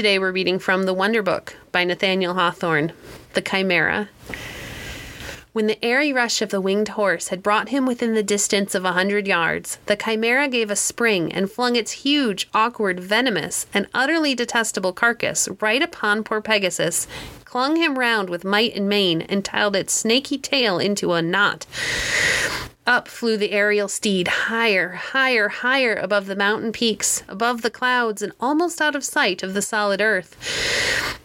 [0.00, 2.92] Today we're reading from The Wonder Book by Nathaniel Hawthorne,
[3.34, 4.08] The Chimera.
[5.52, 8.86] When the airy rush of the winged horse had brought him within the distance of
[8.86, 13.88] a hundred yards, the chimera gave a spring and flung its huge, awkward, venomous, and
[13.92, 17.06] utterly detestable carcass right upon poor Pegasus,
[17.44, 21.66] clung him round with might and main, and tiled its snaky tail into a knot.
[22.86, 28.22] Up flew the aerial steed, higher, higher, higher above the mountain peaks, above the clouds,
[28.22, 30.36] and almost out of sight of the solid earth.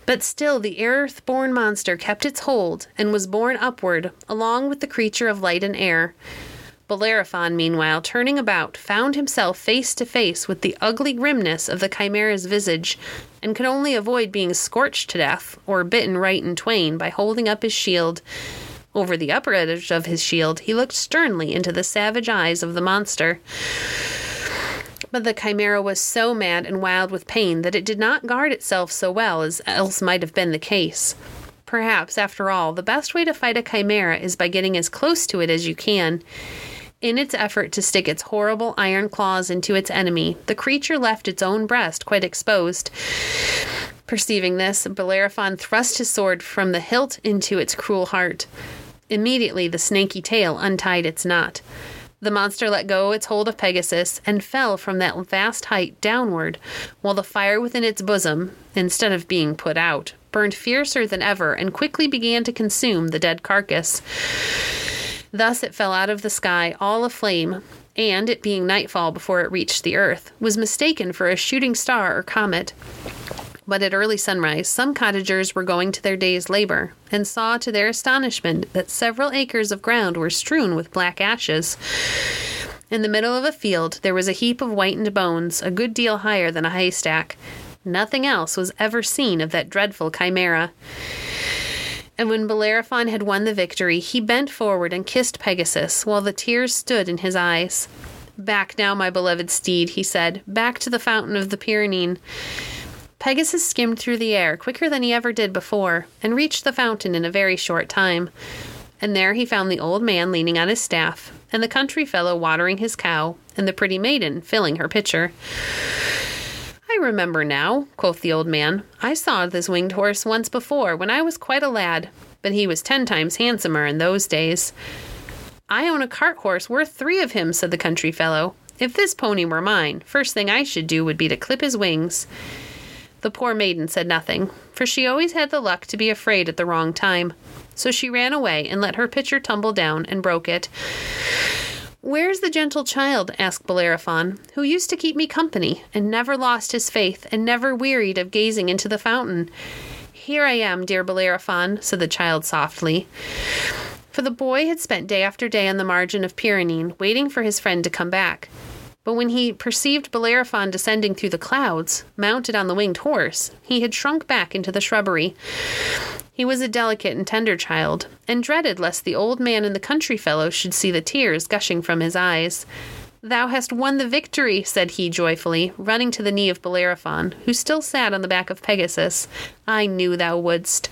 [0.06, 4.80] But still the earth born monster kept its hold and was borne upward, along with
[4.80, 6.14] the creature of light and air.
[6.88, 11.90] Bellerophon, meanwhile, turning about, found himself face to face with the ugly grimness of the
[11.90, 13.00] chimera's visage,
[13.42, 17.50] and could only avoid being scorched to death or bitten right in twain by holding
[17.50, 18.22] up his shield.
[18.96, 22.76] Over the upper edge of his shield, he looked sternly into the savage eyes of
[22.76, 23.42] the monster.
[25.12, 28.54] But the chimera was so mad and wild with pain that it did not guard
[28.54, 31.14] itself so well as else might have been the case.
[31.66, 35.28] Perhaps, after all, the best way to fight a chimera is by getting as close
[35.28, 36.24] to it as you can.
[37.02, 41.28] In its effort to stick its horrible iron claws into its enemy, the creature left
[41.28, 42.90] its own breast quite exposed.
[44.08, 48.48] Perceiving this, Bellerophon thrust his sword from the hilt into its cruel heart.
[49.10, 51.62] Immediately the snaky tail untied its knot.
[52.22, 56.58] The monster let go its hold of Pegasus and fell from that vast height downward,
[57.02, 61.54] while the fire within its bosom, instead of being put out, burned fiercer than ever
[61.54, 64.02] and quickly began to consume the dead carcass.
[65.32, 67.62] Thus it fell out of the sky all aflame,
[67.96, 72.18] and, it being nightfall before it reached the earth, was mistaken for a shooting star
[72.18, 72.74] or comet.
[73.68, 77.72] But at early sunrise, some cottagers were going to their day's labor, and saw to
[77.72, 81.76] their astonishment that several acres of ground were strewn with black ashes.
[82.92, 85.94] In the middle of a field there was a heap of whitened bones, a good
[85.94, 87.38] deal higher than a haystack.
[87.84, 90.72] Nothing else was ever seen of that dreadful chimera.
[92.18, 96.32] And when Bellerophon had won the victory, he bent forward and kissed Pegasus, while the
[96.32, 97.88] tears stood in his eyes.
[98.38, 102.18] Back now, my beloved steed, he said, back to the fountain of the Pirene.
[103.26, 107.16] Pegasus skimmed through the air quicker than he ever did before, and reached the fountain
[107.16, 108.30] in a very short time.
[109.02, 112.36] And there he found the old man leaning on his staff, and the country fellow
[112.36, 115.32] watering his cow, and the pretty maiden filling her pitcher.
[116.88, 118.84] I remember now, quoth the old man.
[119.02, 122.10] I saw this winged horse once before, when I was quite a lad,
[122.44, 124.72] but he was ten times handsomer in those days.
[125.68, 128.54] I own a cart horse worth three of him, said the country fellow.
[128.78, 131.76] If this pony were mine, first thing I should do would be to clip his
[131.76, 132.28] wings.
[133.26, 136.58] The poor maiden said nothing, for she always had the luck to be afraid at
[136.58, 137.34] the wrong time.
[137.74, 140.70] So she ran away and let her pitcher tumble down and broke it.
[142.02, 146.72] Where's the gentle child, asked Bellerophon, who used to keep me company, and never lost
[146.72, 149.50] his faith, and never wearied of gazing into the fountain?
[150.14, 153.08] Here I am, dear Bellerophon, said the child softly.
[154.12, 157.42] For the boy had spent day after day on the margin of Pirene, waiting for
[157.42, 158.50] his friend to come back.
[159.06, 163.82] But when he perceived Bellerophon descending through the clouds, mounted on the winged horse, he
[163.82, 165.36] had shrunk back into the shrubbery.
[166.34, 169.80] He was a delicate and tender child, and dreaded lest the old man and the
[169.80, 172.66] country fellow should see the tears gushing from his eyes.
[173.26, 177.56] Thou hast won the victory, said he joyfully, running to the knee of Bellerophon, who
[177.56, 179.28] still sat on the back of Pegasus.
[179.66, 180.90] I knew thou wouldst.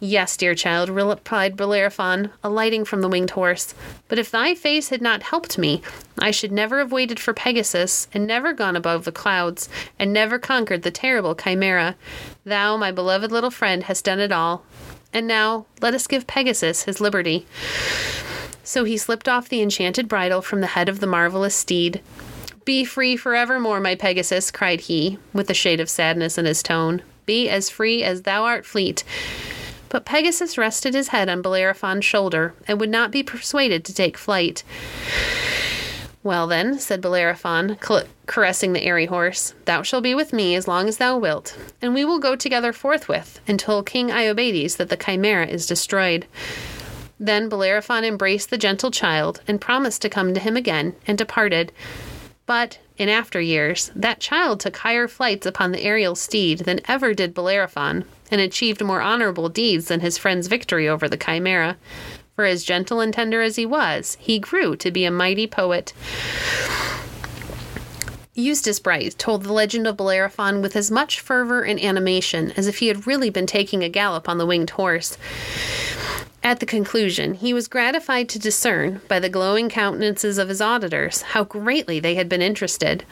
[0.00, 3.74] Yes, dear child, replied Bellerophon, alighting from the winged horse.
[4.08, 5.82] But if thy face had not helped me,
[6.18, 9.68] I should never have waited for Pegasus, and never gone above the clouds,
[9.98, 11.96] and never conquered the terrible chimera.
[12.46, 14.64] Thou, my beloved little friend, hast done it all.
[15.12, 17.44] And now let us give Pegasus his liberty.
[18.66, 22.02] So he slipped off the enchanted bridle from the head of the marvelous steed.
[22.64, 27.02] Be free forevermore, my Pegasus, cried he, with a shade of sadness in his tone.
[27.26, 29.04] Be as free as thou art fleet.
[29.88, 34.18] But Pegasus rested his head on Bellerophon's shoulder, and would not be persuaded to take
[34.18, 34.64] flight.
[36.24, 37.78] Well, then, said Bellerophon,
[38.26, 41.94] caressing the airy horse, thou shalt be with me as long as thou wilt, and
[41.94, 46.26] we will go together forthwith, and tell King Iobates that the chimera is destroyed.
[47.18, 51.72] Then Bellerophon embraced the gentle child and promised to come to him again, and departed.
[52.44, 57.14] But, in after years, that child took higher flights upon the aerial steed than ever
[57.14, 61.76] did Bellerophon, and achieved more honorable deeds than his friend's victory over the Chimera.
[62.34, 65.94] For as gentle and tender as he was, he grew to be a mighty poet.
[68.34, 72.78] Eustace Bright told the legend of Bellerophon with as much fervor and animation as if
[72.78, 75.16] he had really been taking a gallop on the winged horse.
[76.46, 81.22] At the conclusion, he was gratified to discern, by the glowing countenances of his auditors,
[81.22, 83.02] how greatly they had been interested.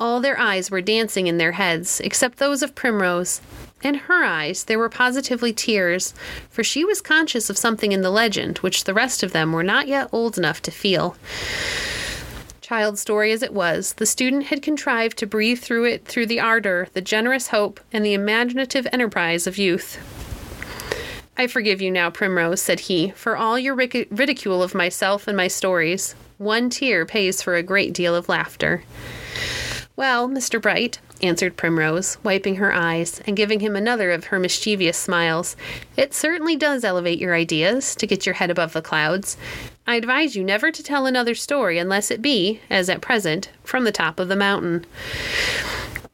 [0.00, 3.40] All their eyes were dancing in their heads, except those of Primrose.
[3.84, 6.12] In her eyes, there were positively tears,
[6.50, 9.62] for she was conscious of something in the legend which the rest of them were
[9.62, 11.14] not yet old enough to feel.
[12.62, 16.40] Child story as it was, the student had contrived to breathe through it through the
[16.40, 20.00] ardor, the generous hope, and the imaginative enterprise of youth.
[21.36, 25.36] I forgive you now, Primrose, said he, for all your ric- ridicule of myself and
[25.36, 26.14] my stories.
[26.38, 28.84] One tear pays for a great deal of laughter.
[29.96, 30.60] Well, Mr.
[30.60, 35.56] Bright, answered Primrose, wiping her eyes and giving him another of her mischievous smiles.
[35.96, 39.36] It certainly does elevate your ideas to get your head above the clouds.
[39.86, 43.84] I advise you never to tell another story unless it be, as at present, from
[43.84, 44.86] the top of the mountain.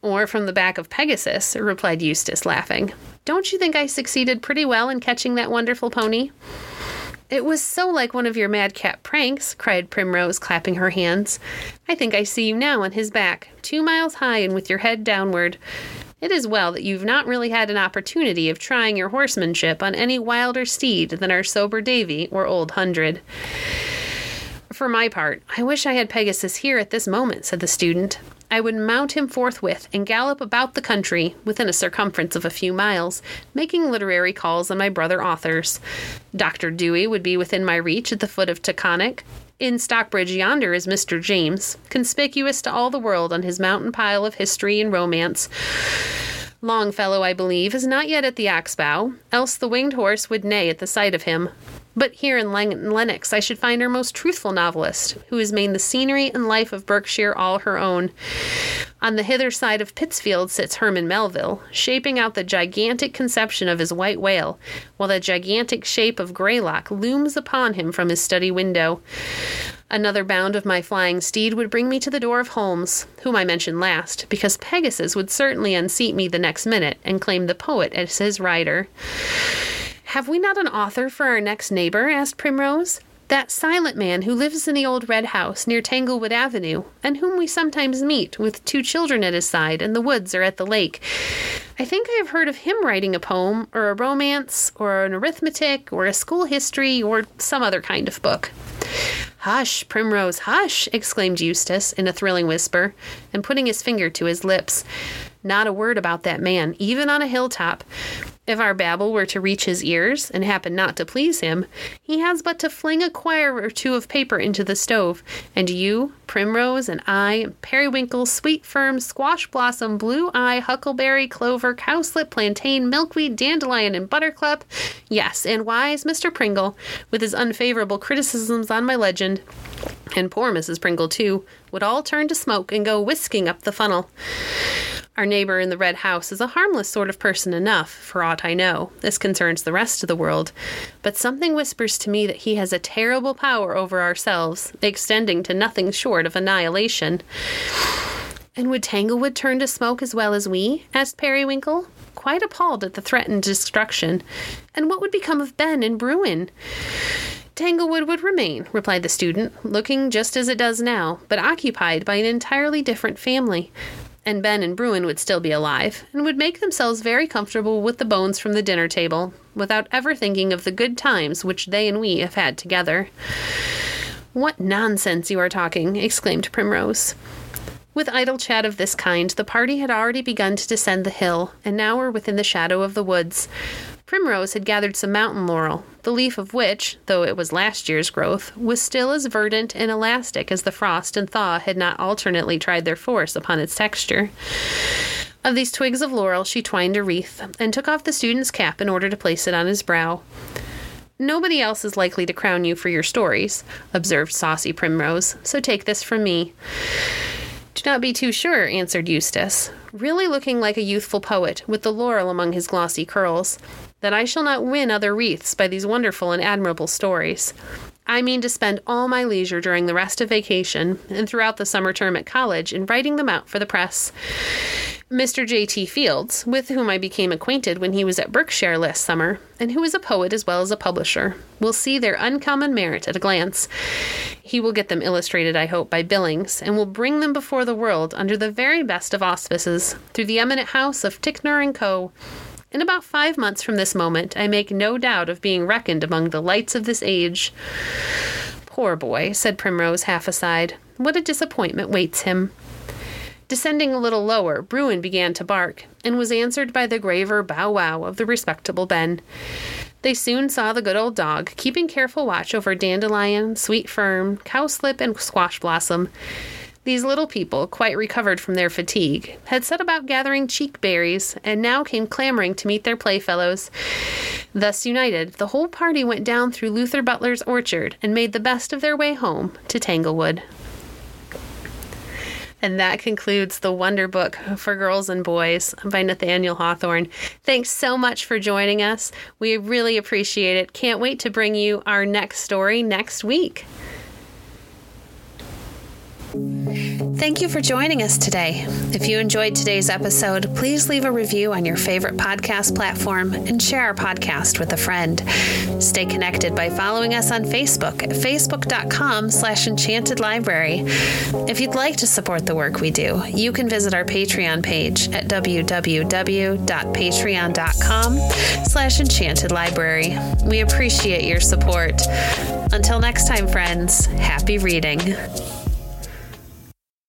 [0.03, 2.93] Or from the back of Pegasus, replied Eustace, laughing.
[3.28, 6.30] Don't you think I succeeded pretty well in catching that wonderful pony?
[7.28, 11.38] It was so like one of your madcap pranks, cried Primrose, clapping her hands.
[11.86, 14.78] I think I see you now on his back, two miles high and with your
[14.78, 15.58] head downward.
[16.22, 19.94] It is well that you've not really had an opportunity of trying your horsemanship on
[19.94, 23.20] any wilder steed than our sober Davy or Old Hundred.
[24.72, 28.20] For my part, I wish I had Pegasus here at this moment, said the student.
[28.50, 32.50] I would mount him forthwith and gallop about the country within a circumference of a
[32.50, 33.21] few miles,
[33.53, 35.81] making literary calls on my brother authors.
[36.35, 36.71] Dr.
[36.71, 39.21] Dewey would be within my reach at the foot of Taconic.
[39.59, 41.21] In Stockbridge yonder is Mr.
[41.21, 45.49] James, conspicuous to all the world on his mountain pile of history and romance.
[46.62, 50.69] Longfellow, I believe, is not yet at the Ox-bow, else the winged horse would neigh
[50.71, 51.50] at the sight of him.
[51.99, 55.73] But here in Len- Lenox, I should find our most truthful novelist, who has made
[55.73, 58.12] the scenery and life of Berkshire all her own.
[59.03, 63.81] On the hither side of Pittsfield sits Herman Melville, shaping out the gigantic conception of
[63.81, 64.61] his white whale,
[64.97, 69.00] while the gigantic shape of Greylock looms upon him from his study window.
[69.91, 73.35] Another bound of my flying steed would bring me to the door of Holmes, whom
[73.35, 77.56] I mentioned last, because Pegasus would certainly unseat me the next minute and claim the
[77.56, 78.87] poet as his rider.
[80.12, 82.08] Have we not an author for our next neighbor?
[82.08, 83.00] asked Primrose.
[83.28, 87.38] That silent man who lives in the old red house near Tanglewood Avenue, and whom
[87.38, 90.64] we sometimes meet with two children at his side in the woods or at the
[90.64, 91.02] lake.
[91.78, 95.12] I think I have heard of him writing a poem, or a romance, or an
[95.12, 98.50] arithmetic, or a school history, or some other kind of book.
[99.40, 100.88] Hush, Primrose, hush!
[100.90, 102.94] exclaimed Eustace in a thrilling whisper,
[103.34, 104.84] and putting his finger to his lips.
[105.44, 107.84] Not a word about that man, even on a hilltop.
[108.49, 111.67] If our babble were to reach his ears and happen not to please him,
[112.00, 115.23] he has but to fling a quire or two of paper into the stove,
[115.55, 122.31] and you, Primrose, and I, Periwinkle, Sweet Fern, Squash Blossom, Blue Eye, Huckleberry, Clover, Cowslip,
[122.31, 124.65] Plantain, Milkweed, Dandelion, and Buttercup,
[125.11, 126.33] yes, and wise Mr.
[126.33, 126.75] Pringle,
[127.11, 129.43] with his unfavorable criticisms on my legend,
[130.17, 130.81] and poor Mrs.
[130.81, 134.09] Pringle, too, would all turn to smoke and go whisking up the funnel.
[135.19, 138.45] Our neighbor in the red house is a harmless sort of person enough, for aught
[138.45, 138.92] I know.
[139.00, 140.52] This concerns the rest of the world.
[141.02, 145.54] But something whispers to me that he has a terrible power over ourselves, extending to
[145.54, 147.21] nothing short of annihilation.
[148.54, 150.87] And would Tanglewood turn to smoke as well as we?
[150.95, 154.23] asked Periwinkle, quite appalled at the threatened destruction.
[154.73, 156.49] And what would become of Ben and Bruin?
[157.57, 162.14] Tanglewood would remain, replied the student, looking just as it does now, but occupied by
[162.14, 163.73] an entirely different family
[164.28, 167.97] and Ben and Bruin would still be alive, and would make themselves very comfortable with
[167.97, 171.88] the bones from the dinner table, without ever thinking of the good times which they
[171.88, 173.08] and we have had together.
[174.35, 175.97] What nonsense you are talking!
[175.97, 177.14] exclaimed Primrose.
[177.94, 181.54] With idle chat of this kind, the party had already begun to descend the hill,
[181.64, 183.49] and now were within the shadow of the woods.
[184.09, 188.09] Primrose had gathered some mountain laurel, the leaf of which, though it was last year's
[188.09, 192.59] growth, was still as verdant and elastic as the frost and thaw had not alternately
[192.59, 194.31] tried their force upon its texture.
[195.45, 198.81] Of these twigs of laurel she twined a wreath, and took off the student's cap
[198.81, 200.23] in order to place it on his brow.
[201.19, 203.62] Nobody else is likely to crown you for your stories,
[203.93, 206.55] observed saucy Primrose, so take this from me.
[207.75, 211.93] Do not be too sure, answered Eustace, really looking like a youthful poet, with the
[211.93, 213.59] laurel among his glossy curls,
[214.00, 217.55] that I shall not win other wreaths by these wonderful and admirable stories.
[218.07, 221.67] I mean to spend all my leisure during the rest of vacation and throughout the
[221.67, 224.12] summer term at college in writing them out for the press.
[225.11, 225.47] Mr.
[225.47, 225.87] J.T.
[225.87, 229.83] Fields, with whom I became acquainted when he was at Berkshire last summer, and who
[229.83, 233.19] is a poet as well as a publisher, will see their uncommon merit at a
[233.19, 233.69] glance.
[234.43, 237.75] He will get them illustrated, I hope, by Billings, and will bring them before the
[237.75, 242.12] world under the very best of auspices through the eminent house of Ticknor and Co.
[242.70, 246.30] In about five months from this moment, I make no doubt of being reckoned among
[246.30, 247.52] the lights of this age.
[248.66, 250.75] Poor boy, said Primrose, half aside.
[250.98, 252.52] What a disappointment waits him.
[253.48, 257.72] Descending a little lower, Bruin began to bark, and was answered by the graver bow
[257.72, 259.22] wow of the respectable Ben.
[260.02, 265.00] They soon saw the good old dog, keeping careful watch over Dandelion, Sweet Fern, Cowslip,
[265.00, 266.10] and Squash Blossom.
[266.88, 271.61] These little people, quite recovered from their fatigue, had set about gathering cheek berries, and
[271.61, 273.71] now came clamoring to meet their playfellows.
[274.54, 278.73] Thus united, the whole party went down through Luther Butler's orchard and made the best
[278.73, 280.42] of their way home to Tanglewood.
[282.62, 287.11] And that concludes the Wonder Book for Girls and Boys by Nathaniel Hawthorne.
[287.42, 289.12] Thanks so much for joining us.
[289.38, 290.73] We really appreciate it.
[290.73, 293.66] Can't wait to bring you our next story next week.
[297.18, 298.64] Thank you for joining us today.
[298.92, 303.61] If you enjoyed today's episode, please leave a review on your favorite podcast platform and
[303.61, 305.21] share our podcast with a friend.
[305.83, 310.85] Stay connected by following us on Facebook at facebook.com slash enchanted library.
[311.49, 315.09] If you'd like to support the work we do, you can visit our Patreon page
[315.11, 318.18] at www.patreon.com
[318.64, 320.16] slash enchanted library.
[320.45, 322.00] We appreciate your support.
[322.73, 325.16] Until next time, friends, happy reading.